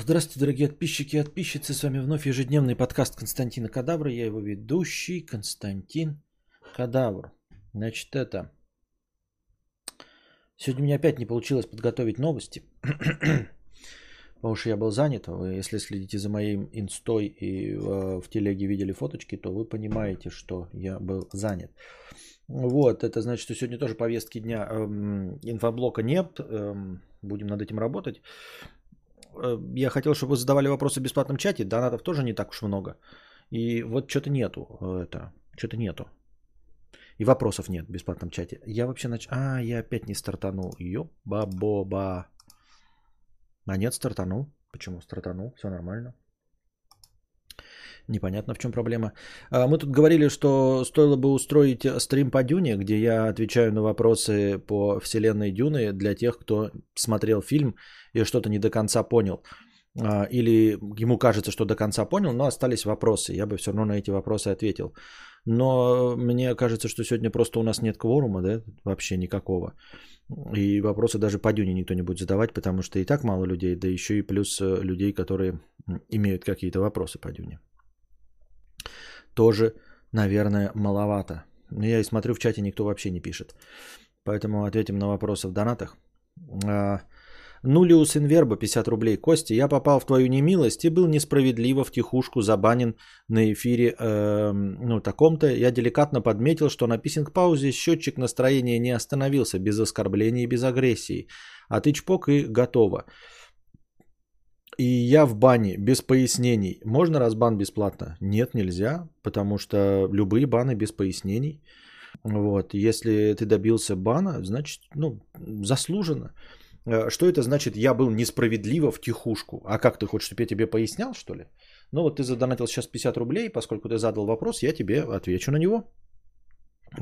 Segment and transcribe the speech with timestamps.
[0.00, 1.74] Здравствуйте, дорогие подписчики и подписчицы.
[1.74, 4.10] С вами вновь ежедневный подкаст Константина Кадавра.
[4.12, 6.22] Я его ведущий Константин
[6.76, 7.32] Кадавр.
[7.72, 8.52] Значит, это...
[10.56, 12.62] Сегодня у меня опять не получилось подготовить новости.
[14.36, 15.26] Потому что я был занят.
[15.26, 20.30] Вы, если следите за моим инстой и э, в телеге видели фоточки, то вы понимаете,
[20.30, 21.72] что я был занят.
[22.46, 26.38] Вот, это значит, что сегодня тоже повестки дня эм, инфоблока нет.
[26.38, 28.22] Эм, будем над этим работать.
[29.42, 31.64] Э, я хотел, чтобы вы задавали вопросы в бесплатном чате.
[31.64, 32.96] Донатов тоже не так уж много.
[33.50, 34.60] И вот что-то нету.
[34.80, 36.04] э, Это, что-то нету.
[37.18, 38.60] И вопросов нет в бесплатном чате.
[38.66, 39.26] Я вообще нач...
[39.30, 40.74] А, я опять не стартанул.
[40.78, 42.26] Ёба-боба.
[43.66, 44.46] А нет, стартанул.
[44.72, 45.52] Почему стартанул?
[45.56, 46.14] Все нормально.
[48.08, 49.12] Непонятно, в чем проблема.
[49.50, 53.82] А, Мы тут говорили, что стоило бы устроить стрим по Дюне, где я отвечаю на
[53.82, 57.74] вопросы по вселенной Дюны для тех, кто смотрел фильм
[58.14, 59.42] и что-то не до конца понял.
[60.00, 63.34] А, Или ему кажется, что до конца понял, но остались вопросы.
[63.34, 64.94] Я бы все равно на эти вопросы ответил.
[65.44, 69.74] Но мне кажется, что сегодня просто у нас нет кворума, да, вообще никакого.
[70.56, 73.76] И вопросы даже по Дюне никто не будет задавать, потому что и так мало людей,
[73.76, 75.60] да еще и плюс э, людей, которые
[76.10, 77.60] имеют какие-то вопросы по Дюне.
[79.38, 79.72] Тоже,
[80.12, 81.44] наверное, маловато.
[81.70, 83.54] Я и смотрю, в чате никто вообще не пишет.
[84.24, 85.96] Поэтому ответим на вопросы в донатах.
[86.66, 87.00] А,
[87.62, 89.16] Нулиус Инверба 50 рублей.
[89.16, 92.96] Костя, я попал в твою немилость и был несправедливо в тихушку забанен
[93.28, 95.46] на эфире эм, ну, таком-то.
[95.46, 101.28] Я деликатно подметил, что на писинг-паузе счетчик настроения не остановился без оскорблений и без агрессии.
[101.68, 103.04] А ты чпок и готово.
[104.78, 106.80] И я в бане без пояснений.
[106.84, 108.16] Можно разбан бесплатно?
[108.20, 111.60] Нет, нельзя, потому что любые баны без пояснений.
[112.24, 115.20] Вот, если ты добился бана, значит, ну,
[115.64, 116.32] заслуженно.
[116.86, 119.62] Э, Что это значит, я был несправедливо в тихушку?
[119.64, 121.44] А как ты хочешь, чтобы я тебе пояснял, что ли?
[121.92, 125.58] Ну вот ты задонатил сейчас 50 рублей, поскольку ты задал вопрос, я тебе отвечу на
[125.58, 125.84] него.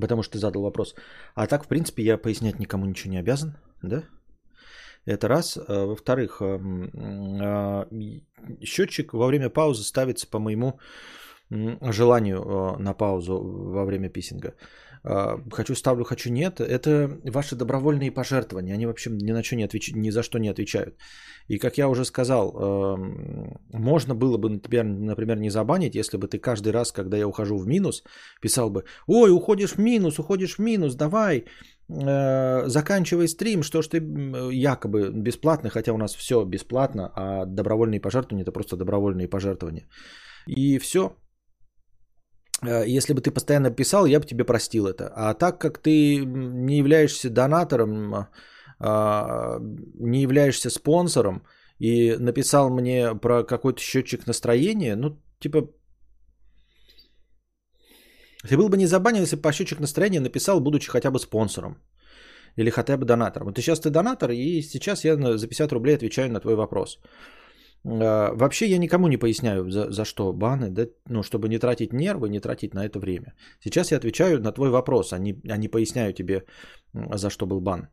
[0.01, 0.95] Потому что ты задал вопрос.
[1.35, 4.03] А так, в принципе, я пояснять никому ничего не обязан, да?
[5.07, 5.57] Это раз.
[5.57, 6.91] А, Во-вторых, эм,
[7.41, 7.89] а,
[8.63, 10.79] счетчик во время паузы ставится по моему
[11.49, 14.55] желанию э, на паузу во время писинга.
[15.09, 16.61] А, Хочу ставлю, хочу нет.
[16.61, 18.75] Это ваши добровольные пожертвования.
[18.75, 20.97] Они вообще ни на что не отвечают, ни за что не отвечают.
[21.49, 26.27] И как я уже сказал, эм, можно было бы, например, например, не забанить, если бы
[26.27, 28.03] ты каждый раз, когда я ухожу в минус,
[28.41, 31.45] писал бы, ой, уходишь в минус, уходишь в минус, давай,
[31.89, 33.99] э, заканчивай стрим, что ж ты
[34.53, 39.87] якобы бесплатно, хотя у нас все бесплатно, а добровольные пожертвования это просто добровольные пожертвования.
[40.49, 41.11] И все.
[42.63, 45.13] Если бы ты постоянно писал, я бы тебе простил это.
[45.15, 48.29] А так как ты не являешься донатором,
[48.79, 49.59] а,
[50.01, 51.43] не являешься спонсором
[51.79, 55.69] и написал мне про какой-то счетчик настроения, ну, типа,
[58.49, 61.77] ты был бы не забанен, если бы по счетчик настроения написал, будучи хотя бы спонсором.
[62.57, 63.49] Или хотя бы донатором.
[63.49, 66.99] Вот сейчас ты донатор, и сейчас я за 50 рублей отвечаю на твой вопрос.
[67.87, 71.93] А, Вообще я никому не поясняю, за, за что баны, да, ну, чтобы не тратить
[71.93, 73.35] нервы, не тратить на это время.
[73.61, 76.45] Сейчас я отвечаю на твой вопрос, а не, а не поясняю тебе,
[76.93, 77.89] за что был бан.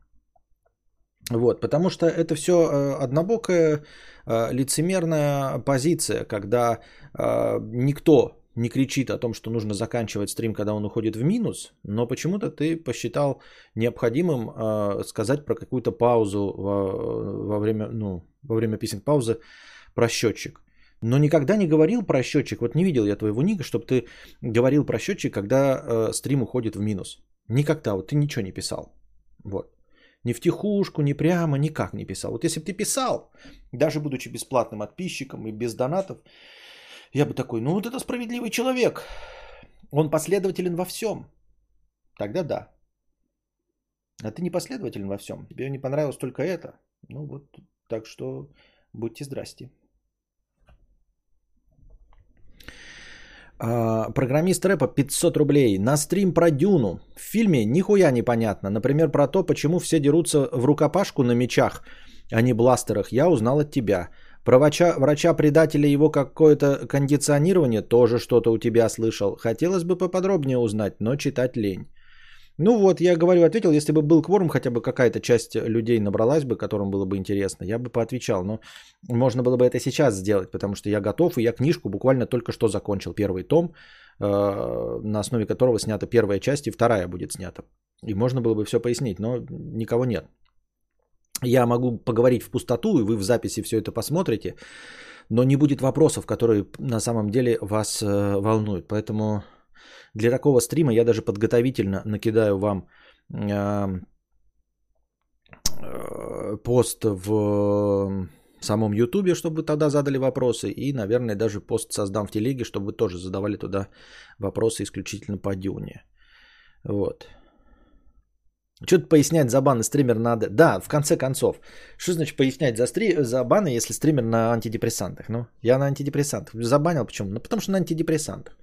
[1.30, 2.52] Вот, потому что это все
[3.00, 3.84] однобокая
[4.26, 6.80] э, лицемерная позиция, когда
[7.18, 11.72] э, никто не кричит о том, что нужно заканчивать стрим, когда он уходит в минус,
[11.82, 13.40] но почему-то ты посчитал
[13.74, 16.92] необходимым э, сказать про какую-то паузу во,
[17.46, 19.38] во время, ну, во время писинг паузы
[19.94, 20.60] про счетчик.
[21.00, 22.60] Но никогда не говорил про счетчик.
[22.60, 24.06] Вот не видел я твоего ника, чтобы ты
[24.42, 27.22] говорил про счетчик, когда э, стрим уходит в минус.
[27.48, 27.94] Никогда.
[27.94, 28.94] Вот ты ничего не писал.
[29.44, 29.74] Вот.
[30.24, 32.32] Ни в тихушку, ни прямо, никак не писал.
[32.32, 33.30] Вот если бы ты писал,
[33.72, 36.18] даже будучи бесплатным подписчиком и без донатов,
[37.12, 39.02] я бы такой, ну вот это справедливый человек.
[39.90, 41.26] Он последователен во всем.
[42.18, 42.72] Тогда да.
[44.22, 45.46] А ты не последователен во всем.
[45.46, 46.80] Тебе не понравилось только это.
[47.08, 47.44] Ну вот,
[47.88, 48.48] так что
[48.92, 49.70] будьте здрасте.
[53.58, 55.78] Программист рэпа 500 рублей.
[55.78, 57.00] На стрим про Дюну.
[57.16, 58.70] В фильме нихуя непонятно.
[58.70, 61.82] Например, про то, почему все дерутся в рукопашку на мечах,
[62.32, 63.12] а не бластерах.
[63.12, 64.08] Я узнал от тебя.
[64.44, 69.36] Про врача, врача-предателя его какое-то кондиционирование тоже что-то у тебя слышал.
[69.36, 71.88] Хотелось бы поподробнее узнать, но читать лень.
[72.58, 76.44] Ну вот, я говорю, ответил, если бы был кворум, хотя бы какая-то часть людей набралась
[76.44, 78.44] бы, которым было бы интересно, я бы поотвечал.
[78.44, 78.60] Но
[79.08, 82.52] можно было бы это сейчас сделать, потому что я готов, и я книжку буквально только
[82.52, 83.12] что закончил.
[83.12, 83.74] Первый том,
[84.20, 87.64] э, на основе которого снята первая часть, и вторая будет снята.
[88.06, 90.24] И можно было бы все пояснить, но никого нет.
[91.42, 94.54] Я могу поговорить в пустоту, и вы в записи все это посмотрите,
[95.28, 98.86] но не будет вопросов, которые на самом деле вас э, волнуют.
[98.86, 99.42] Поэтому
[100.14, 102.88] для такого стрима я даже подготовительно накидаю вам
[103.32, 103.88] э,
[105.82, 108.28] э, пост в
[108.60, 110.70] самом Ютубе, чтобы вы тогда задали вопросы.
[110.70, 113.88] И, наверное, даже пост создам в телеге, чтобы вы тоже задавали туда
[114.38, 116.04] вопросы исключительно по Дюне.
[116.84, 117.28] Вот.
[118.86, 120.48] Что-то пояснять за баны стример надо.
[120.50, 121.56] Да, в конце концов.
[121.96, 123.16] Что значит пояснять за, стри...
[123.22, 125.28] за баны, если стример на антидепрессантах?
[125.28, 126.62] Ну, я на антидепрессантах.
[126.62, 127.30] Забанил почему?
[127.30, 128.56] Ну, потому что на антидепрессантах.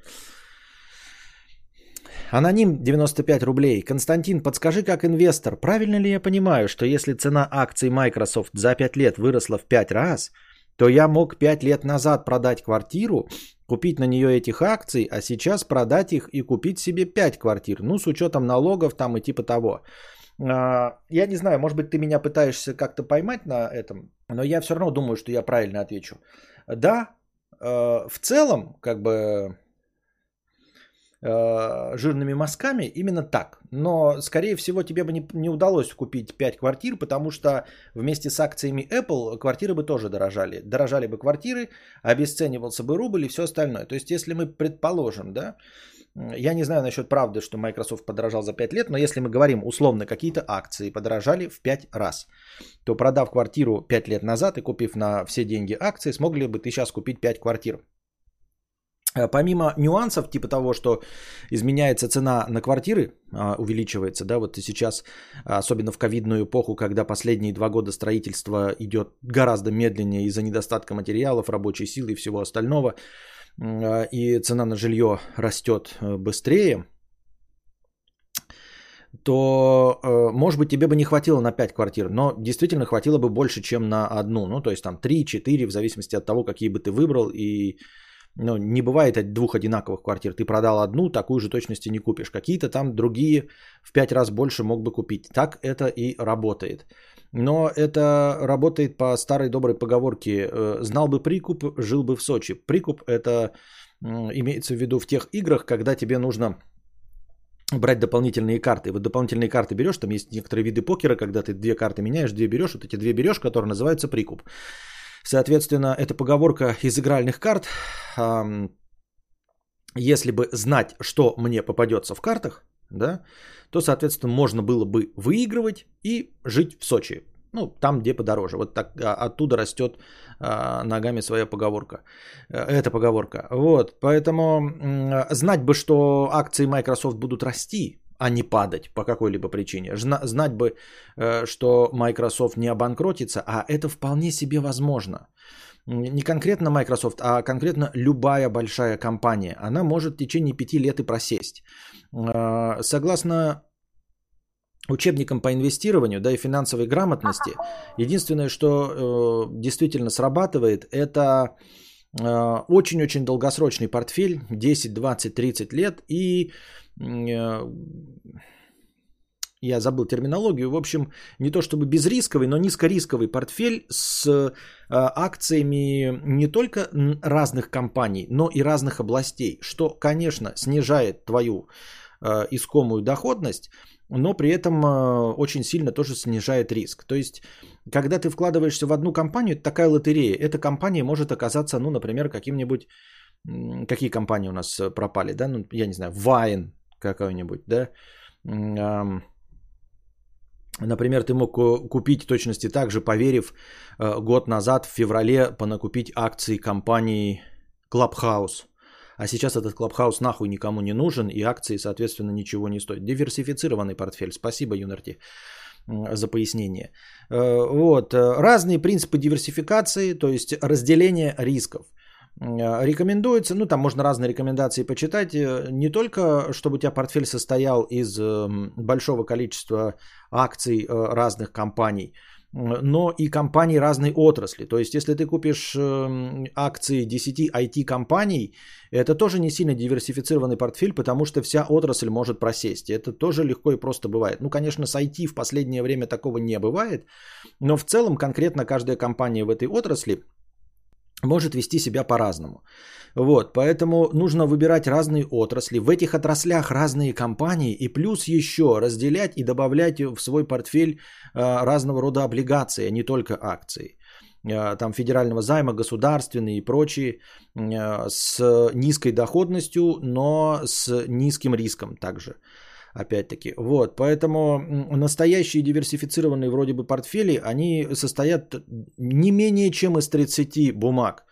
[2.31, 3.81] Аноним 95 рублей.
[3.81, 8.95] Константин, подскажи, как инвестор, правильно ли я понимаю, что если цена акций Microsoft за 5
[8.95, 10.31] лет выросла в 5 раз,
[10.77, 13.27] то я мог 5 лет назад продать квартиру,
[13.65, 17.83] купить на нее этих акций, а сейчас продать их и купить себе 5 квартир.
[17.83, 19.81] Ну, с учетом налогов там и типа того.
[20.41, 24.61] А, я не знаю, может быть, ты меня пытаешься как-то поймать на этом, но я
[24.61, 26.15] все равно думаю, что я правильно отвечу.
[26.65, 27.09] Да,
[27.59, 27.65] э,
[28.07, 29.57] в целом, как бы
[31.23, 33.59] Э, жирными мазками, именно так.
[33.69, 38.39] Но, скорее всего, тебе бы не, не удалось купить 5 квартир, потому что вместе с
[38.39, 40.61] акциями Apple квартиры бы тоже дорожали.
[40.61, 41.69] Дорожали бы квартиры,
[42.01, 43.85] обесценивался бы рубль и все остальное.
[43.85, 45.57] То есть, если мы предположим, да,
[46.15, 49.63] я не знаю насчет правды, что Microsoft подорожал за 5 лет, но если мы говорим
[49.63, 52.27] условно, какие-то акции подорожали в 5 раз,
[52.83, 56.71] то продав квартиру 5 лет назад и купив на все деньги акции, смогли бы ты
[56.71, 57.79] сейчас купить 5 квартир.
[59.15, 61.01] Э, помимо нюансов, типа того, что
[61.51, 65.03] изменяется цена на квартиры, а, увеличивается, да, вот и сейчас,
[65.45, 71.49] особенно в ковидную эпоху, когда последние два года строительство идет гораздо медленнее из-за недостатка материалов,
[71.49, 72.95] рабочей силы и всего остального,
[73.59, 76.85] а, и цена на жилье растет э, быстрее,
[79.23, 83.29] то, э, может быть, тебе бы не хватило на 5 квартир, но действительно хватило бы
[83.29, 84.47] больше, чем на одну.
[84.47, 87.77] Ну, то есть там 3-4, в зависимости от того, какие бы ты выбрал и
[88.35, 90.33] ну, не бывает двух одинаковых квартир.
[90.33, 92.31] Ты продал одну, такую же точности не купишь.
[92.31, 93.49] Какие-то там другие
[93.83, 95.27] в пять раз больше мог бы купить.
[95.33, 96.85] Так это и работает.
[97.33, 100.49] Но это работает по старой доброй поговорке.
[100.51, 102.53] Э, знал бы прикуп, жил бы в Сочи.
[102.53, 103.51] Прикуп это
[104.03, 106.57] имеется в виду в тех играх, когда тебе нужно
[107.71, 108.91] брать дополнительные карты.
[108.91, 112.47] Вот дополнительные карты берешь, там есть некоторые виды покера, когда ты две карты меняешь, две
[112.47, 114.41] берешь, вот эти две берешь, которые называются прикуп.
[115.23, 117.67] Соответственно, эта поговорка из игральных карт.
[119.95, 123.23] Если бы знать, что мне попадется в картах, да,
[123.71, 127.23] то, соответственно, можно было бы выигрывать и жить в Сочи.
[127.53, 128.57] Ну, там, где подороже.
[128.57, 129.97] Вот так, а, оттуда растет
[130.39, 132.03] а, ногами своя поговорка.
[132.49, 133.47] Э, эта поговорка.
[133.49, 139.97] Вот, поэтому знать бы, что акции Microsoft будут расти, а не падать по какой-либо причине.
[139.97, 140.75] Знать бы,
[141.17, 145.27] э, что Microsoft не обанкротится, а это вполне себе возможно.
[145.87, 149.57] Не конкретно Microsoft, а конкретно любая большая компания.
[149.67, 151.63] Она может в течение пяти лет и просесть.
[152.13, 153.63] Э, согласно
[154.89, 157.53] учебникам по инвестированию, да и финансовой грамотности,
[157.97, 161.55] единственное, что э, действительно срабатывает, это
[162.13, 166.51] очень-очень долгосрочный портфель, 10, 20, 30 лет и
[169.63, 174.51] я забыл терминологию, в общем, не то чтобы безрисковый, но низкорисковый портфель с э,
[174.89, 176.89] акциями не только
[177.21, 181.67] разных компаний, но и разных областей, что, конечно, снижает твою
[182.21, 183.69] э, искомую доходность,
[184.09, 184.83] но при этом
[185.39, 187.05] очень сильно тоже снижает риск.
[187.05, 187.43] То есть,
[187.91, 190.35] когда ты вкладываешься в одну компанию, это такая лотерея.
[190.35, 192.87] Эта компания может оказаться, ну, например, каким-нибудь...
[193.87, 195.47] Какие компании у нас пропали, да?
[195.47, 197.89] Ну, я не знаю, Вайн, какой-нибудь, да.
[200.79, 201.53] Например, ты мог
[201.89, 203.53] купить точности так же, поверив
[203.99, 207.41] э, год назад, в феврале, понакупить акции компании
[207.93, 208.65] Clubhouse.
[209.17, 213.03] А сейчас этот Clubhouse нахуй никому не нужен, и акции, соответственно, ничего не стоят.
[213.03, 214.31] Диверсифицированный портфель.
[214.31, 215.19] Спасибо, Юнарти,
[215.87, 216.91] за пояснение.
[217.29, 218.13] Э, вот.
[218.13, 221.85] Э, разные принципы диверсификации, то есть разделение рисков–
[222.41, 227.83] рекомендуется, ну там можно разные рекомендации почитать, э, не только чтобы у тебя портфель состоял
[227.83, 229.93] из эм, большого количества
[230.31, 232.13] акций э, разных компаний,
[232.51, 234.65] но и компаний разной отрасли.
[234.65, 238.55] То есть, если ты купишь эм, акции 10 IT-компаний,
[238.91, 242.89] это тоже не сильно диверсифицированный портфель, потому что вся отрасль может просесть.
[242.89, 244.41] Это тоже легко и просто бывает.
[244.41, 247.05] Ну, конечно, с IT в последнее время такого не бывает,
[247.59, 250.23] но в целом конкретно каждая компания в этой отрасли–
[251.23, 252.63] может вести себя по-разному.
[253.15, 255.79] Вот, поэтому нужно выбирать разные отрасли.
[255.79, 261.65] В этих отраслях разные компании и плюс еще разделять и добавлять в свой портфель э,
[261.65, 263.97] разного рода облигации, а не только акции.
[264.47, 267.19] Э, там федерального займа, государственные и прочие
[267.55, 272.35] э, с низкой доходностью, но с низким риском также.
[272.93, 274.59] Опять-таки, вот, поэтому
[274.97, 278.55] настоящие диверсифицированные вроде бы портфели, они состоят
[278.97, 281.23] не менее чем из 30 бумаг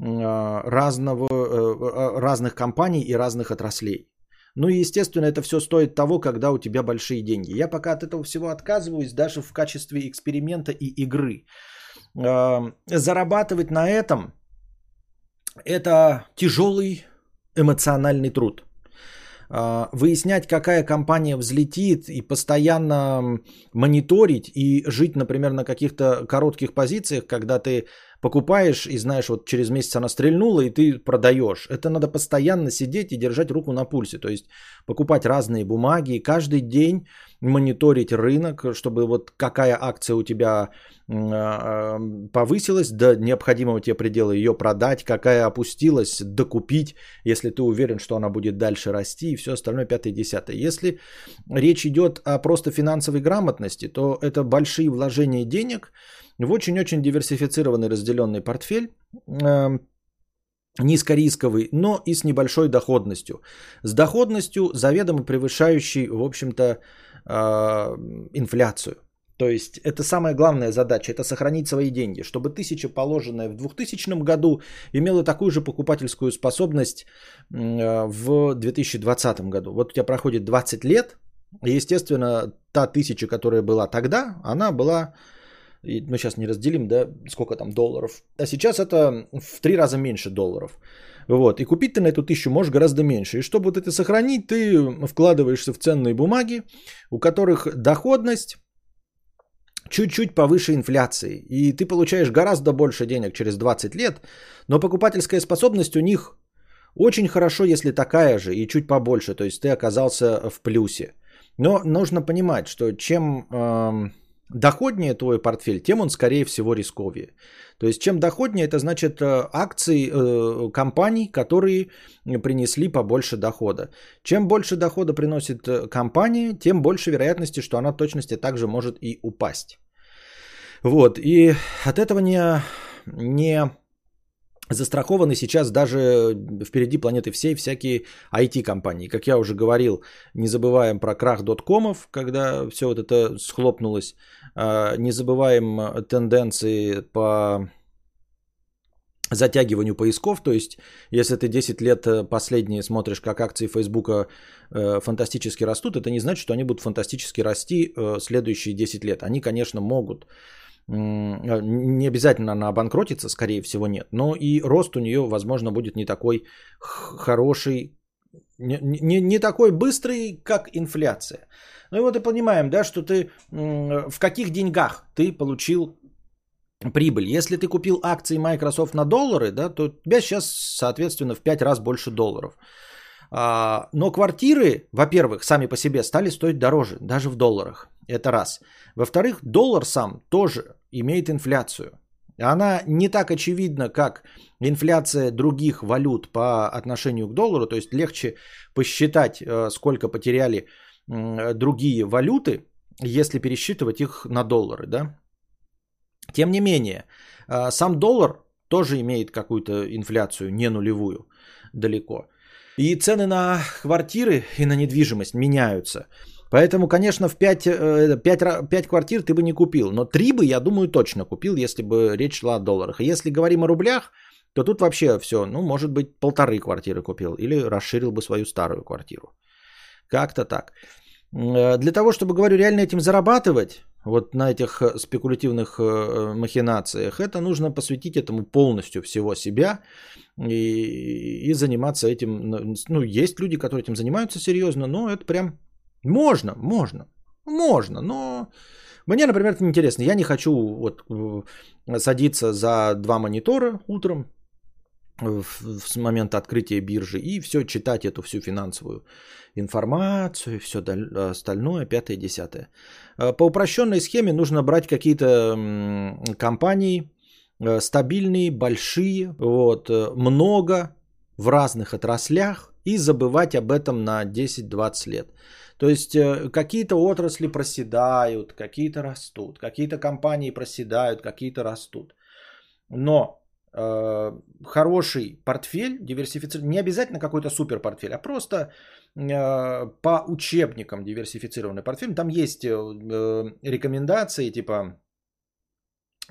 [0.00, 4.08] а, разного, э, разных компаний и разных отраслей.
[4.54, 7.58] Ну и, естественно, это все стоит того, когда у тебя большие деньги.
[7.58, 11.46] Я пока от этого всего отказываюсь, даже в качестве эксперимента и игры.
[12.16, 14.32] А, зарабатывать на этом–
[15.64, 17.04] это тяжелый
[17.56, 18.62] эмоциональный труд.
[19.54, 23.38] А, выяснять, какая компания взлетит и постоянно
[23.74, 27.84] мониторить и жить, например, на каких-то коротких позициях, когда ты
[28.22, 31.66] покупаешь и знаешь, вот через месяц она стрельнула, и ты продаешь.
[31.68, 34.18] Это надо постоянно сидеть и держать руку на пульсе.
[34.18, 34.46] То есть
[34.86, 37.06] покупать разные бумаги, каждый день
[37.42, 40.70] мониторить рынок, чтобы вот какая акция у тебя
[41.08, 41.98] а,
[42.32, 46.94] повысилась до необходимого тебе предела, ее продать, какая опустилась, докупить,
[47.24, 50.56] если ты уверен, что она будет дальше расти и все остальное пятое десятое.
[50.56, 50.98] Если
[51.50, 55.92] речь идет о просто финансовой грамотности, то это большие вложения денег–
[56.38, 58.94] в очень-очень диверсифицированный разделенный портфель,
[59.26, 59.78] э,
[60.80, 63.42] низкорисковый, но и с небольшой доходностью.
[63.82, 66.78] С доходностью, заведомо превышающей, в общем-то,
[67.24, 68.96] инфляцию.
[69.36, 74.22] То есть это самая главная задача, это сохранить свои деньги, чтобы тысяча, положенная в 2000
[74.22, 74.60] году,
[74.92, 77.06] имела такую же покупательскую способность
[77.52, 79.72] э, в 2020 году.
[79.72, 81.16] Вот у тебя проходит 20 лет,
[81.64, 85.14] и, естественно, та тысяча, которая была тогда, она была
[85.82, 88.22] мы сейчас не разделим, да, сколько там долларов.
[88.38, 90.78] А сейчас это в три раза меньше долларов.
[91.28, 91.60] Вот.
[91.60, 93.38] И купить ты на эту тысячу можешь гораздо меньше.
[93.38, 96.62] И чтобы вот это сохранить, ты вкладываешься в ценные бумаги,
[97.10, 98.56] у которых доходность
[99.88, 101.44] чуть-чуть повыше инфляции.
[101.48, 104.20] И ты получаешь гораздо больше денег через 20 лет,
[104.68, 106.36] но покупательская способность у них
[106.94, 109.34] очень хорошо, если такая же и чуть побольше.
[109.34, 111.14] То есть ты оказался в плюсе.
[111.58, 113.46] Но нужно понимать, что чем...
[113.50, 114.10] Э,
[114.54, 117.34] доходнее твой портфель, тем он, скорее всего, рисковее.
[117.82, 121.88] То есть, чем доходнее, это значит э, акции э, компаний, которые
[122.42, 123.90] принесли побольше дохода.
[124.22, 128.98] Чем больше дохода приносит э, компания, тем больше вероятности, что она в точности также может
[129.00, 129.80] и упасть.
[130.84, 132.62] Вот, и от этого не,
[133.06, 133.70] не
[134.74, 139.08] застрахованы сейчас даже впереди планеты всей всякие IT-компании.
[139.08, 140.02] Как я уже говорил,
[140.34, 144.14] не забываем про крах доткомов, когда все вот это схлопнулось.
[144.54, 147.68] А, не забываем тенденции по
[149.34, 150.78] затягиванию поисков, то есть
[151.10, 154.26] если ты 10 лет э, последние смотришь, как акции Фейсбука
[154.70, 159.22] э, фантастически растут, это не значит, что они будут фантастически расти э, следующие 10 лет.
[159.22, 160.26] Они, конечно, могут.
[160.88, 166.04] Не обязательно она обанкротится, скорее всего нет, но и рост у нее, возможно, будет не
[166.04, 166.44] такой
[166.80, 167.96] хороший,
[168.58, 171.46] не, не, не такой быстрый, как инфляция.
[171.90, 175.98] Ну и вот и понимаем, да, что ты в каких деньгах ты получил
[176.92, 177.26] прибыль.
[177.36, 181.62] Если ты купил акции Microsoft на доллары, да, то у тебя сейчас, соответственно, в 5
[181.62, 182.56] раз больше долларов.
[183.30, 187.88] А, но квартиры, во-первых, сами по себе стали стоить дороже, даже в долларах.
[188.08, 188.60] Это раз.
[188.96, 191.98] Во-вторых, доллар сам тоже имеет инфляцию.
[192.38, 194.22] Она не так очевидна, как
[194.60, 197.66] инфляция других валют по отношению к доллару.
[197.66, 198.36] То есть легче
[198.74, 200.66] посчитать, э, сколько потеряли
[201.06, 202.66] другие валюты,
[203.00, 205.18] если пересчитывать их на доллары, да.
[206.32, 207.04] Тем не менее,
[207.48, 211.26] а, сам доллар тоже имеет какую-то инфляцию, не нулевую,
[211.72, 212.28] далеко.
[212.78, 216.06] И цены на квартиры и на недвижимость меняются.
[216.52, 219.90] Поэтому, конечно, в 5, 5, 5 квартир ты бы не купил.
[219.90, 223.00] Но 3 бы, я думаю, точно купил, если бы речь шла о долларах.
[223.00, 224.12] Если говорим о рублях,
[224.52, 228.84] то тут вообще все, ну, может быть, полторы квартиры купил или расширил бы свою старую
[228.84, 229.32] квартиру.
[230.08, 230.72] Как-то так.
[231.34, 237.18] Э, для того, чтобы, говорю, реально этим зарабатывать, вот на этих э, спекулятивных э, махинациях,
[237.18, 239.80] это нужно посвятить этому полностью всего себя
[240.36, 242.50] и, и заниматься этим.
[242.88, 245.58] Ну, есть люди, которые этим занимаются серьезно, но это прям
[246.04, 247.06] можно, можно,
[247.44, 248.48] можно, но
[249.06, 250.02] мне, например, это неинтересно.
[250.02, 251.04] Я не хочу вот
[251.98, 254.26] садиться за два монитора утром,
[255.20, 259.04] с момента открытия биржи и все читать эту всю финансовую
[259.54, 260.82] информацию, все
[261.30, 262.68] остальное, пятое, десятое.
[263.18, 267.10] Э, по упрощенной схеме нужно брать какие-то компании,
[267.60, 270.96] э, стабильные, большие, вот, э, много
[271.36, 275.26] в разных отраслях и забывать об этом на 10-20 лет.
[275.78, 282.14] То есть э, какие-то отрасли проседают, какие-то растут, какие-то компании проседают, какие-то растут.
[282.88, 284.32] Но э,
[284.64, 288.56] хороший портфель, диверсифицированный, не обязательно какой-то супер портфель, а просто
[289.16, 292.14] э, по учебникам диверсифицированный портфель.
[292.14, 294.98] Там есть э, э рекомендации типа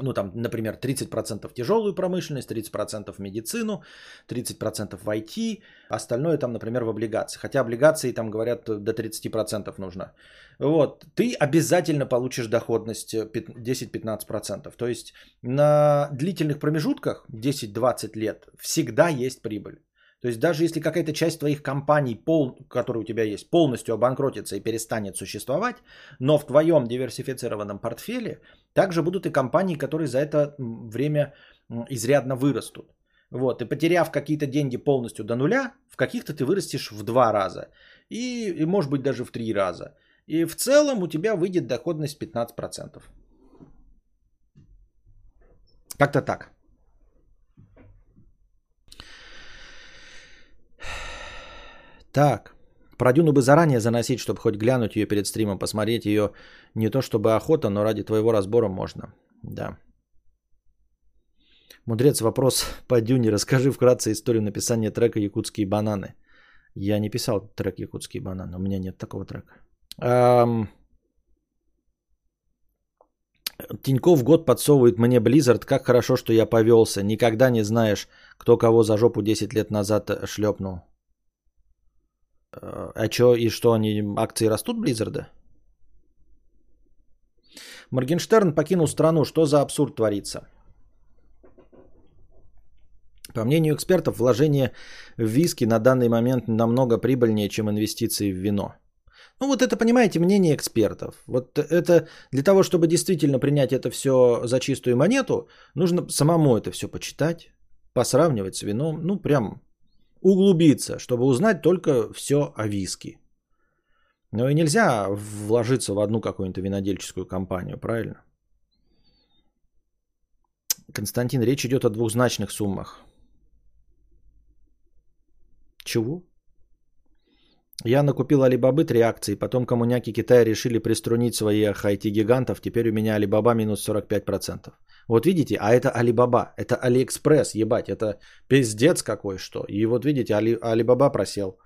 [0.01, 3.83] ну там, например, 30% тяжелую промышленность, 30% в медицину,
[4.27, 7.39] 30% в IT, остальное там, например, в облигации.
[7.39, 10.13] Хотя облигации там говорят до 30% нужно.
[10.59, 14.75] Вот, ты обязательно получишь доходность 10-15%.
[14.77, 19.79] То есть на длительных промежутках, 10-20 лет, всегда есть прибыль.
[20.21, 24.55] То есть даже если какая-то часть твоих компаний, пол, которые у тебя есть, полностью обанкротится
[24.55, 25.77] и перестанет существовать,
[26.19, 28.39] но в твоем диверсифицированном портфеле
[28.73, 31.33] также будут и компании, которые за это время
[31.89, 32.85] изрядно вырастут.
[33.31, 37.69] Вот, и потеряв какие-то деньги полностью до нуля, в каких-то ты вырастешь в два раза.
[38.09, 39.95] И, и может быть даже в три раза.
[40.27, 43.01] И в целом у тебя выйдет доходность 15%.
[45.97, 46.51] Как-то так.
[52.11, 52.55] Так,
[52.97, 56.31] про Дюну бы заранее заносить, чтобы хоть глянуть ее перед стримом, посмотреть ее
[56.75, 59.13] не то чтобы охота, но ради твоего разбора можно.
[59.43, 59.77] Да.
[61.87, 63.31] Мудрец, вопрос по Дюне.
[63.31, 66.13] Расскажи вкратце историю написания трека «Якутские бананы».
[66.75, 69.53] Я не писал трек «Якутские бананы», у меня нет такого трека.
[70.01, 70.69] Эм...
[73.83, 77.03] Тиньков год подсовывает мне Blizzard, как хорошо, что я повелся.
[77.03, 80.81] Никогда не знаешь, кто кого за жопу 10 лет назад шлепнул.
[82.51, 85.27] А что, и что, они акции растут Близзарда?
[87.91, 89.25] Моргенштерн покинул страну.
[89.25, 90.47] Что за абсурд творится?
[93.33, 94.71] По мнению экспертов, вложение
[95.17, 98.73] в виски на данный момент намного прибыльнее, чем инвестиции в вино.
[99.39, 101.15] Ну вот это, понимаете, мнение экспертов.
[101.27, 106.71] Вот это для того, чтобы действительно принять это все за чистую монету, нужно самому это
[106.71, 107.49] все почитать,
[107.93, 108.99] посравнивать с вином.
[109.01, 109.61] Ну прям
[110.21, 113.17] углубиться, чтобы узнать только все о виски.
[114.31, 118.23] Но и нельзя вложиться в одну какую-нибудь винодельческую компанию, правильно?
[120.93, 123.01] Константин, речь идет о двухзначных суммах.
[125.83, 126.23] Чего?
[127.83, 133.15] Я накупил Алибабы три акции, потом коммуняки Китая решили приструнить своих IT-гигантов, теперь у меня
[133.15, 134.71] Алибаба минус 45%.
[135.07, 139.65] Вот видите, а это Алибаба, это Алиэкспресс, ебать, это пиздец какой что.
[139.67, 141.57] И вот видите, Али, Алибаба просел.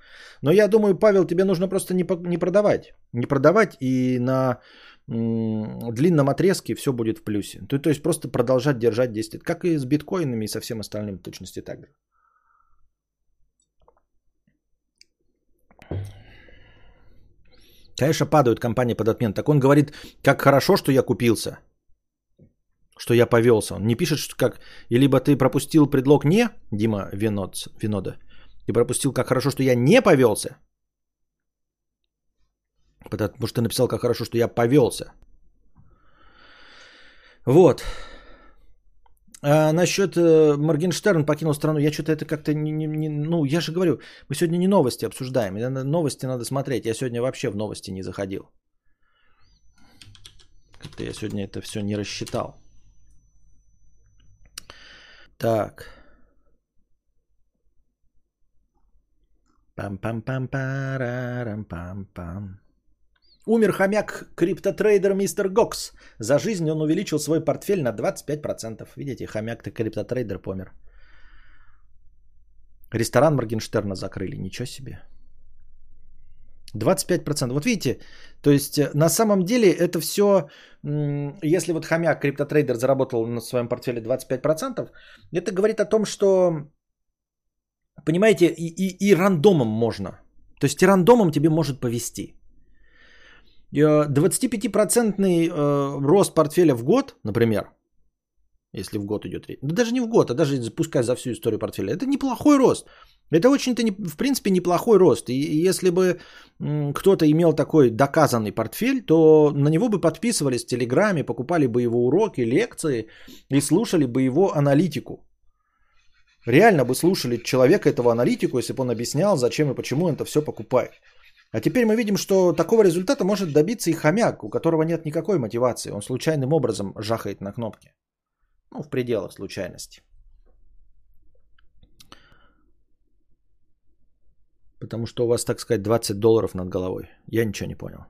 [0.42, 2.94] Но я думаю, Павел, тебе нужно просто не, не продавать.
[3.14, 4.60] Не продавать и на
[5.08, 7.60] длинном отрезке все будет в плюсе.
[7.70, 9.44] То, то есть просто продолжать держать 10 лет.
[9.44, 11.88] Как и с биткоинами и со всем остальным в точности так же.
[17.98, 19.34] Конечно, падают компании под отмен.
[19.34, 21.60] Так он говорит, как хорошо, что я купился
[22.98, 23.76] что я повелся.
[23.76, 24.60] Он не пишет, что как...
[24.90, 28.18] И либо ты пропустил предлог «не», Дима Винод, Винода,
[28.66, 30.58] ты пропустил, как хорошо, что я не повелся.
[33.10, 35.12] Потому что ты написал, как хорошо, что я повелся.
[37.46, 37.84] Вот.
[39.48, 43.10] А насчет э, Моргенштерн покинул страну, я что-то это как-то не, не, не...
[43.10, 45.56] Ну, я же говорю, мы сегодня не новости обсуждаем.
[45.92, 46.86] Новости надо смотреть.
[46.86, 48.50] Я сегодня вообще в новости не заходил.
[50.80, 52.56] Как-то я сегодня это все не рассчитал.
[55.38, 55.92] Так.
[59.76, 62.65] Пам-пам-пам-парам-пам-пам.
[63.48, 65.94] Умер хомяк криптотрейдер мистер Гокс.
[66.20, 68.88] За жизнь он увеличил свой портфель на 25%.
[68.96, 70.74] Видите, хомяк-то криптотрейдер помер.
[72.92, 74.38] Ресторан Моргенштерна закрыли.
[74.38, 75.00] Ничего себе.
[76.76, 77.54] 25%.
[77.54, 78.00] Вот видите,
[78.42, 80.50] то есть э, на самом деле это все,
[81.44, 84.90] если вот хомяк, криптотрейдер заработал на своем портфеле 25%,
[85.32, 86.68] это говорит о том, что,
[88.06, 90.20] понимаете, и, и, и рандомом можно.
[90.60, 92.36] То есть и рандомом тебе может повести.
[93.82, 97.72] 25% э, э, рост портфеля в год, например,
[98.74, 99.60] если в год идет речь.
[99.62, 101.94] Да даже не в год, а даже пускай за всю историю портфеля.
[101.94, 102.88] Это неплохой рост.
[103.32, 105.30] Это очень-то, в принципе, неплохой рост.
[105.30, 106.20] И если бы
[106.94, 112.06] кто-то имел такой доказанный портфель, то на него бы подписывались в Телеграме, покупали бы его
[112.06, 113.08] уроки, лекции
[113.50, 115.26] и слушали бы его аналитику.
[116.46, 120.26] Реально бы слушали человека, этого аналитику, если бы он объяснял, зачем и почему он это
[120.26, 120.92] все покупает.
[121.56, 125.40] А теперь мы видим, что такого результата может добиться и хомяк, у которого нет никакой
[125.40, 125.92] мотивации.
[125.92, 127.94] Он случайным образом жахает на кнопки.
[128.72, 130.02] Ну, в пределах случайности.
[134.82, 137.10] Потому что у вас, так сказать, 20 долларов над головой.
[137.32, 138.06] Я ничего не понял.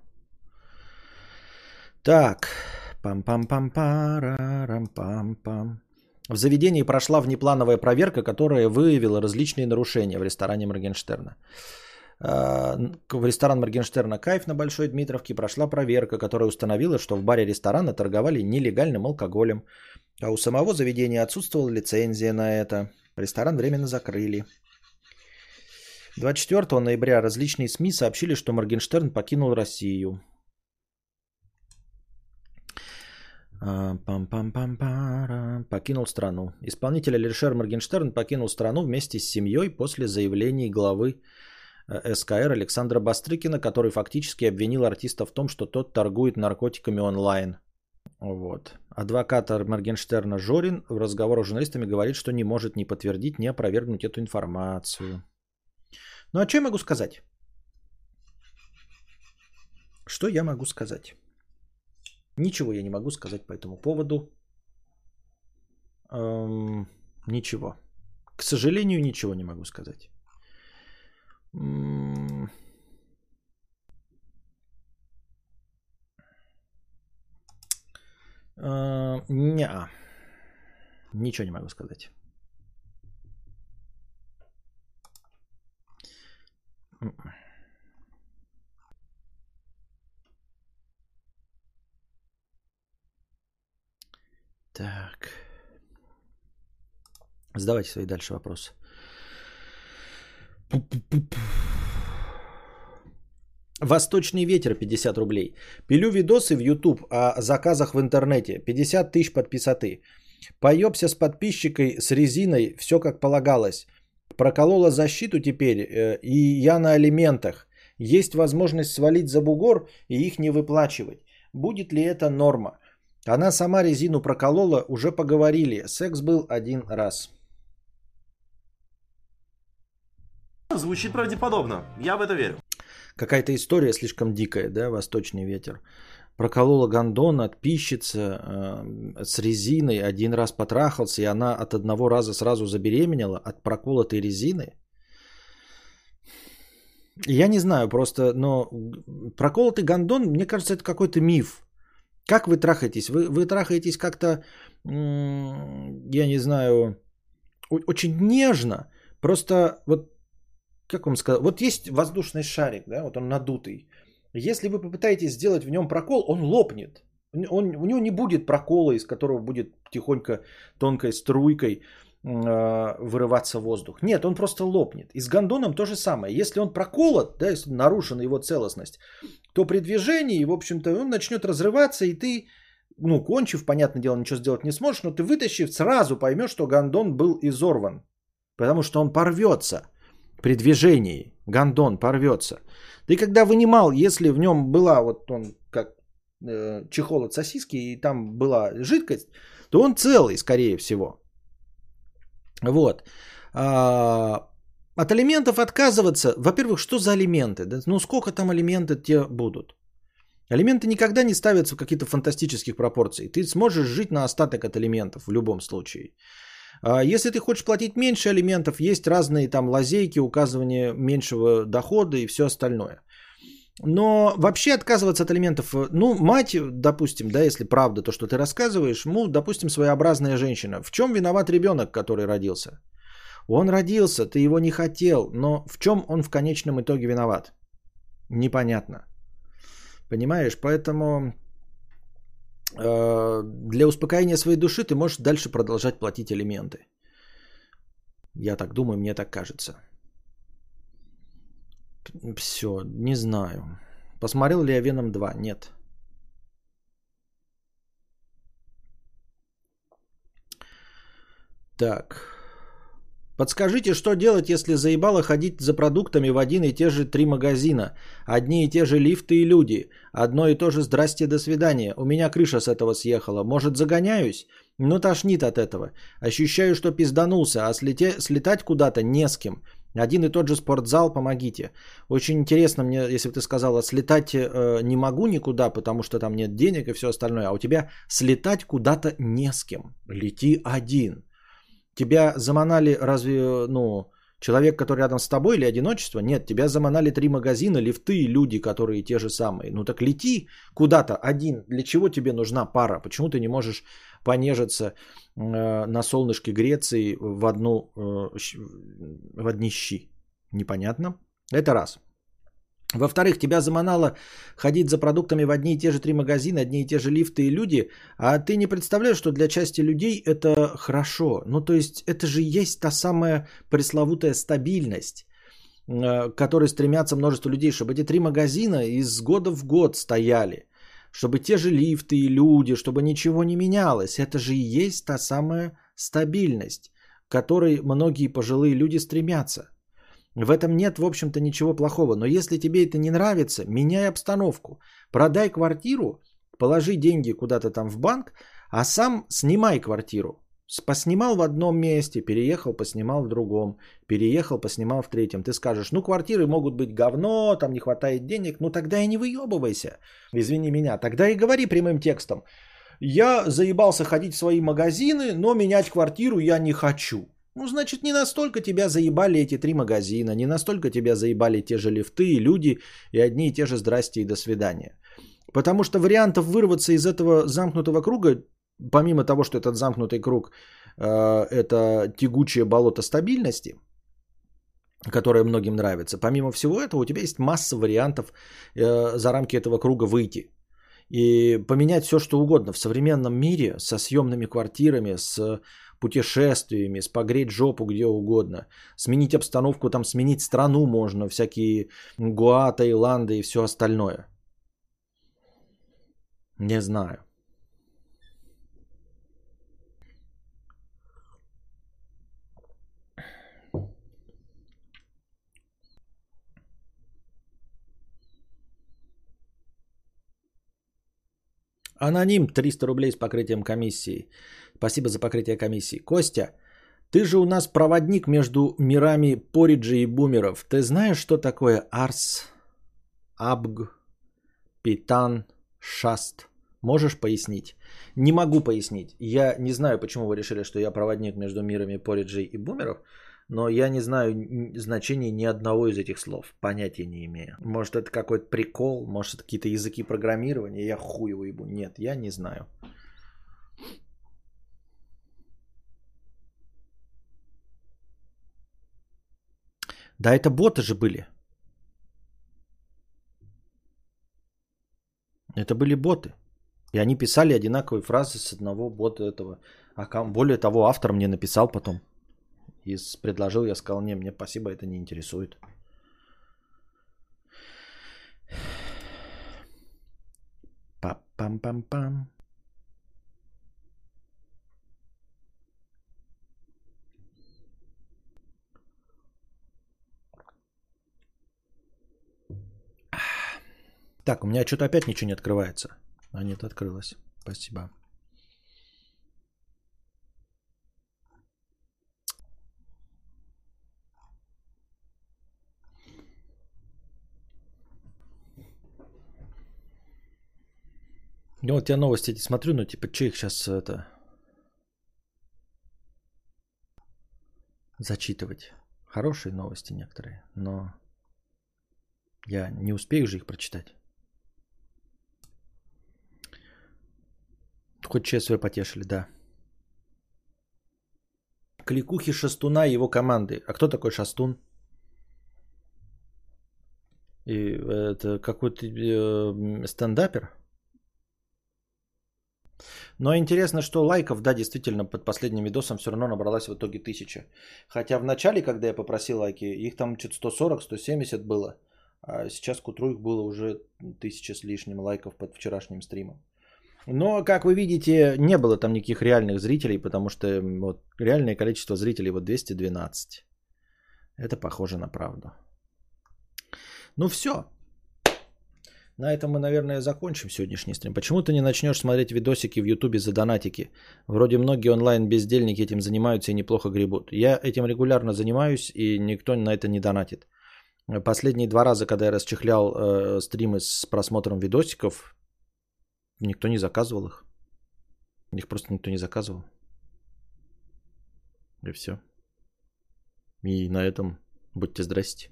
[2.02, 2.48] Так.
[3.04, 5.78] Пам-пам-пам-парам-пам-пам.
[6.30, 11.36] В заведении прошла внеплановая проверка, которая выявила различные нарушения в ресторане Моргенштерна.
[12.20, 12.78] А,
[13.12, 17.94] в ресторан Моргенштерна «Кайф» на Большой Дмитровке прошла проверка, которая установила, что в баре ресторана
[17.94, 19.66] торговали нелегальным алкоголем,
[20.22, 22.92] а у самого заведения отсутствовала лицензия на это.
[23.18, 24.46] Ресторан временно закрыли.
[26.18, 30.22] 24 ноября различные СМИ сообщили, что Моргенштерн покинул Россию.
[33.62, 33.98] А.
[35.70, 36.54] Покинул страну.
[36.62, 41.20] Исполнитель Алишер Моргенштерн покинул страну вместе с семьей после заявлений главы
[41.88, 47.58] СКР Александра Бастрыкина, который фактически обвинил артиста в том, что тот торгует наркотиками онлайн.
[48.20, 48.74] Вот.
[48.90, 54.04] Адвокат Моргенштерна Жорин в разговоре с журналистами говорит, что не может ни подтвердить, ни опровергнуть
[54.04, 55.24] эту информацию.
[56.34, 57.22] Ну а что я могу сказать?
[60.08, 61.16] Что я могу сказать?
[62.38, 64.32] Ничего я не могу сказать по этому поводу.
[66.12, 66.88] Эм,
[67.28, 67.76] ничего.
[68.36, 70.10] К сожалению, ничего не могу сказать.
[71.56, 72.50] М-
[78.58, 79.90] э, не.
[81.14, 82.12] Ничего не могу сказать.
[94.74, 95.30] Так.
[97.54, 98.74] Задавайте свои дальше вопросы.
[103.82, 105.56] Восточный ветер 50 рублей.
[105.88, 108.60] Пилю видосы в YouTube о заказах в интернете.
[108.60, 110.02] 50 тысяч подписоты.
[110.60, 113.88] Поебся с подписчикой с резиной, все как полагалось.
[114.38, 117.68] Проколола защиту теперь, э, и я на алиментах.
[117.98, 121.20] Есть возможность свалить за бугор и их не выплачивать.
[121.54, 122.80] Будет ли это норма?
[123.26, 125.84] Она сама резину проколола, уже поговорили.
[125.88, 127.30] Секс был один раз.
[130.78, 131.86] Звучит правдеподобно.
[132.00, 132.56] Я в это верю.
[133.16, 135.80] Какая-то история слишком дикая, да, восточный ветер.
[136.38, 142.34] Проколола гондон от пищицы э, с резиной, один раз потрахался, и она от одного раза
[142.34, 144.74] сразу забеременела от проколотой резины.
[147.26, 148.70] Я не знаю, просто, но
[149.38, 151.66] проколотый гондон, мне кажется, это какой-то миф.
[152.28, 153.10] Как вы трахаетесь?
[153.10, 154.44] Вы, вы трахаетесь как-то,
[154.84, 156.98] я не знаю,
[157.70, 158.90] очень нежно.
[159.22, 160.12] Просто вот,
[160.88, 163.88] как вам сказать, вот есть воздушный шарик, да, вот он надутый.
[164.34, 167.04] Если вы попытаетесь сделать в нем прокол, он лопнет.
[167.50, 170.42] Он, у него не будет прокола, из которого будет тихонько
[170.78, 171.82] тонкой струйкой
[172.24, 174.02] э, вырываться воздух.
[174.02, 175.12] Нет, он просто лопнет.
[175.14, 176.38] И с гондоном то же самое.
[176.38, 179.00] Если он проколот, да, если нарушена его целостность,
[179.54, 182.48] то при движении, в общем-то, он начнет разрываться, и ты,
[182.98, 187.16] ну, кончив, понятное дело, ничего сделать не сможешь, но ты вытащив, сразу поймешь, что гондон
[187.18, 188.04] был изорван.
[188.58, 189.84] Потому что он порвется
[190.46, 191.34] при движении.
[191.48, 192.60] Гондон порвется.
[193.08, 195.88] Ты когда вынимал, если в нем была вот он как
[196.48, 199.28] э, чехол от сосиски, и там была жидкость,
[199.72, 201.20] то он целый, скорее всего.
[202.62, 203.04] Вот.
[203.54, 204.48] А,
[204.96, 207.66] от алиментов отказываться, во-первых, что за алименты?
[207.66, 207.80] Да?
[207.88, 209.76] Ну сколько там алименты те будут?
[210.52, 213.30] Алименты никогда не ставятся в какие-то фантастических пропорций.
[213.30, 216.12] Ты сможешь жить на остаток от алиментов в любом случае.
[216.82, 222.28] А если ты хочешь платить меньше алиментов, есть разные там лазейки, указывания меньшего дохода и
[222.28, 223.02] все остальное.
[223.84, 229.06] Но вообще отказываться от алиментов, ну, мать, допустим, да, если правда то, что ты рассказываешь,
[229.06, 230.82] ну, допустим, своеобразная женщина.
[230.82, 232.80] В чем виноват ребенок, который родился?
[233.48, 237.54] Он родился, ты его не хотел, но в чем он в конечном итоге виноват?
[238.30, 239.06] Непонятно.
[240.10, 240.58] Понимаешь?
[240.62, 241.34] Поэтому э,
[242.78, 246.88] для успокоения своей души ты можешь дальше продолжать платить алименты.
[248.34, 249.76] Я так думаю, мне так кажется.
[252.36, 253.80] Все, не знаю.
[254.20, 255.34] Посмотрел ли я Веном 2?
[255.34, 255.72] Нет.
[261.78, 262.35] Так.
[263.38, 267.94] Подскажите, что делать, если заебало ходить за продуктами в один и те же три магазина?
[268.26, 269.90] Одни и те же лифты и люди.
[270.14, 271.94] Одно и то же «здрасте, до свидания».
[271.98, 273.44] У меня крыша с этого съехала.
[273.44, 274.48] Может, загоняюсь?
[274.78, 275.92] Но тошнит от этого.
[276.22, 278.16] Ощущаю, что пизданулся, а слете...
[278.20, 279.62] слетать куда-то не с кем.
[279.94, 281.72] Один и тот же спортзал, помогите.
[282.10, 286.36] Очень интересно мне, если бы ты сказала, слетать э, не могу никуда, потому что там
[286.36, 289.96] нет денег и все остальное, а у тебя слетать куда-то не с кем.
[290.08, 291.24] Лети один.
[291.96, 296.20] Тебя заманали разве, ну, человек, который рядом с тобой или одиночество?
[296.20, 299.72] Нет, тебя заманали три магазина, лифты и люди, которые те же самые.
[299.72, 301.64] Ну так лети куда-то один.
[301.68, 303.00] Для чего тебе нужна пара?
[303.00, 303.84] Почему ты не можешь
[304.24, 308.38] понежиться э, на солнышке Греции в, одну, э,
[309.42, 310.12] в одни щи?
[310.52, 311.16] Непонятно.
[311.54, 312.00] Это раз.
[312.96, 314.16] Во-вторых, тебя заманало
[314.56, 317.44] ходить за продуктами в одни и те же три магазина, одни и те же лифты
[317.44, 321.44] и люди, а ты не представляешь, что для части людей это хорошо.
[321.46, 325.26] Ну, то есть, это же есть та самая пресловутая стабильность,
[325.88, 330.68] э, к которой стремятся множество людей, чтобы эти три магазина из года в год стояли,
[331.12, 334.20] чтобы те же лифты и люди, чтобы ничего не менялось.
[334.20, 336.92] Это же и есть та самая стабильность,
[337.28, 339.75] к которой многие пожилые люди стремятся.
[340.36, 342.16] В этом нет, в общем-то, ничего плохого.
[342.16, 344.80] Но если тебе это не нравится, меняй обстановку.
[345.12, 346.22] Продай квартиру,
[346.58, 348.34] положи деньги куда-то там в банк,
[348.70, 350.42] а сам снимай квартиру.
[350.86, 355.44] Поснимал в одном месте, переехал, поснимал в другом, переехал, поснимал в третьем.
[355.44, 359.18] Ты скажешь, ну квартиры могут быть говно, там не хватает денег, ну тогда и не
[359.18, 360.00] выебывайся.
[360.34, 362.44] Извини меня, тогда и говори прямым текстом.
[363.00, 367.28] Я заебался ходить в свои магазины, но менять квартиру я не хочу.
[367.58, 371.90] Ну, значит, не настолько тебя заебали эти три магазина, не настолько тебя заебали те же
[371.90, 372.80] лифты и люди,
[373.12, 374.98] и одни и те же здрасте и до свидания.
[375.54, 378.44] Потому что вариантов вырваться из этого замкнутого круга,
[378.92, 380.52] помимо того, что этот замкнутый круг
[380.98, 383.80] э, это тягучее болото стабильности,
[385.12, 388.34] которое многим нравится, помимо всего этого у тебя есть масса вариантов
[388.76, 390.52] э, за рамки этого круга выйти.
[391.10, 395.62] И поменять все, что угодно в современном мире со съемными квартирами, с
[396.00, 403.40] путешествиями, с погреть жопу где угодно, сменить обстановку, там сменить страну можно, всякие Гуа, Таиланды
[403.40, 404.28] и все остальное.
[406.58, 407.26] Не знаю.
[421.98, 424.28] Аноним 300 рублей с покрытием комиссии.
[424.78, 426.00] Спасибо за покрытие комиссии.
[426.00, 426.52] Костя,
[427.12, 430.66] ты же у нас проводник между мирами Пориджи и Бумеров.
[430.70, 432.46] Ты знаешь, что такое Арс,
[433.38, 434.00] Абг,
[434.82, 435.46] Питан,
[435.80, 436.50] Шаст?
[436.82, 437.76] Можешь пояснить?
[438.16, 439.16] Не могу пояснить.
[439.20, 442.98] Я не знаю, почему вы решили, что я проводник между мирами Пориджи и Бумеров,
[443.48, 444.36] но я не знаю
[444.76, 446.54] значения ни одного из этих слов.
[446.60, 447.56] Понятия не имею.
[447.60, 451.66] Может, это какой-то прикол, может, это какие-то языки программирования, я хуй его ебу.
[451.66, 452.68] Нет, я не знаю.
[460.20, 461.28] Да это боты же были.
[465.56, 466.34] Это были боты.
[466.94, 469.60] И они писали одинаковые фразы с одного бота этого.
[469.96, 472.02] А более того, автор мне написал потом.
[472.86, 475.58] И предложил, я сказал, не, мне спасибо, это не интересует.
[481.38, 482.28] Пам-пам-пам.
[494.26, 495.96] Так, у меня что-то опять ничего не открывается.
[496.32, 497.14] А нет, открылось.
[497.38, 497.92] Спасибо.
[511.62, 514.08] Ну вот я новости эти смотрю, но типа, что их сейчас это
[518.00, 518.74] зачитывать?
[519.06, 520.94] Хорошие новости некоторые, но
[522.48, 523.96] я не успею же их прочитать.
[528.08, 529.28] Хоть честно потешили, да.
[531.86, 533.64] Кликухи Шастуна и его команды.
[533.68, 534.58] А кто такой Шастун?
[537.46, 540.50] И это какой-то э, стендапер?
[543.20, 547.46] Но интересно, что лайков, да, действительно, под последним видосом все равно набралась в итоге тысяча.
[547.88, 551.78] Хотя в начале, когда я попросил лайки, их там что-то 140-170 было.
[552.22, 553.82] А сейчас к утру их было уже
[554.20, 556.42] тысяча с лишним лайков под вчерашним стримом.
[557.08, 561.96] Но, как вы видите, не было там никаких реальных зрителей, потому что вот, реальное количество
[561.96, 563.46] зрителей вот 212.
[564.38, 565.52] Это похоже на правду.
[567.18, 567.66] Ну все.
[569.18, 571.14] На этом мы, наверное, закончим сегодняшний стрим.
[571.14, 573.92] Почему ты не начнешь смотреть видосики в Ютубе за донатики?
[574.28, 577.32] Вроде многие онлайн-бездельники этим занимаются и неплохо гребут.
[577.32, 580.48] Я этим регулярно занимаюсь, и никто на это не донатит.
[581.24, 585.35] Последние два раза, когда я расчехлял э, стримы с просмотром видосиков,
[586.40, 587.46] никто не заказывал их.
[588.52, 589.64] Их просто никто не заказывал.
[591.84, 592.20] И все.
[593.64, 594.40] И на этом
[594.74, 595.50] будьте здрасте.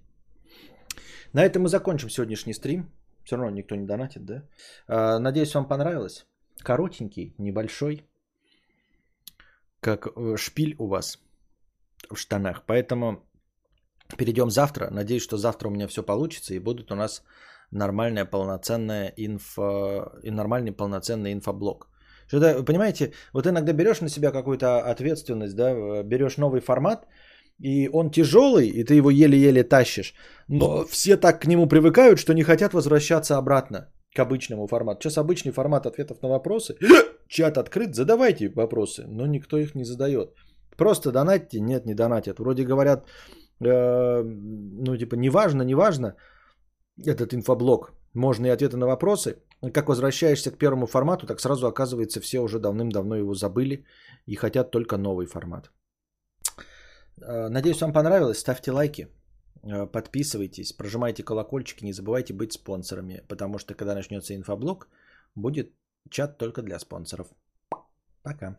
[1.33, 2.91] На этом мы закончим сегодняшний стрим.
[3.23, 4.47] Все равно никто не донатит, да?
[4.87, 6.25] А, надеюсь, вам понравилось.
[6.59, 8.05] Коротенький, небольшой.
[9.79, 11.19] Как э, шпиль у вас
[12.09, 12.65] в штанах.
[12.65, 13.23] Поэтому
[14.17, 14.89] перейдем завтра.
[14.91, 17.23] Надеюсь, что завтра у меня все получится и будут у нас
[17.71, 21.87] нормальная полноценная инфо и нормальный полноценный инфоблог.
[22.27, 27.05] Что-то, понимаете, вот иногда берешь на себя какую-то ответственность, да, берешь новый формат,
[27.59, 30.13] и он тяжелый, и ты его еле-еле тащишь,
[30.47, 35.01] но все так к нему привыкают, что не хотят возвращаться обратно к обычному формату.
[35.01, 36.75] Сейчас обычный формат ответов на вопросы.
[37.27, 40.29] Чат открыт, задавайте вопросы, но никто их не задает.
[40.77, 42.39] Просто донатьте, нет, не донатят.
[42.39, 43.07] Вроде говорят,
[43.59, 46.15] э, ну типа, неважно, неважно,
[46.97, 49.37] этот инфоблог, можно и ответы на вопросы.
[49.73, 53.85] Как возвращаешься к первому формату, так сразу оказывается, все уже давным-давно его забыли
[54.25, 55.71] и хотят только новый формат.
[57.21, 58.39] Э, надеюсь, вам понравилось.
[58.39, 59.07] Ставьте лайки,
[59.63, 64.87] э, подписывайтесь, прожимайте колокольчики, не забывайте быть спонсорами, потому что когда начнется инфоблог,
[65.35, 65.71] будет
[66.09, 67.27] чат только для спонсоров.
[68.21, 68.57] Пока.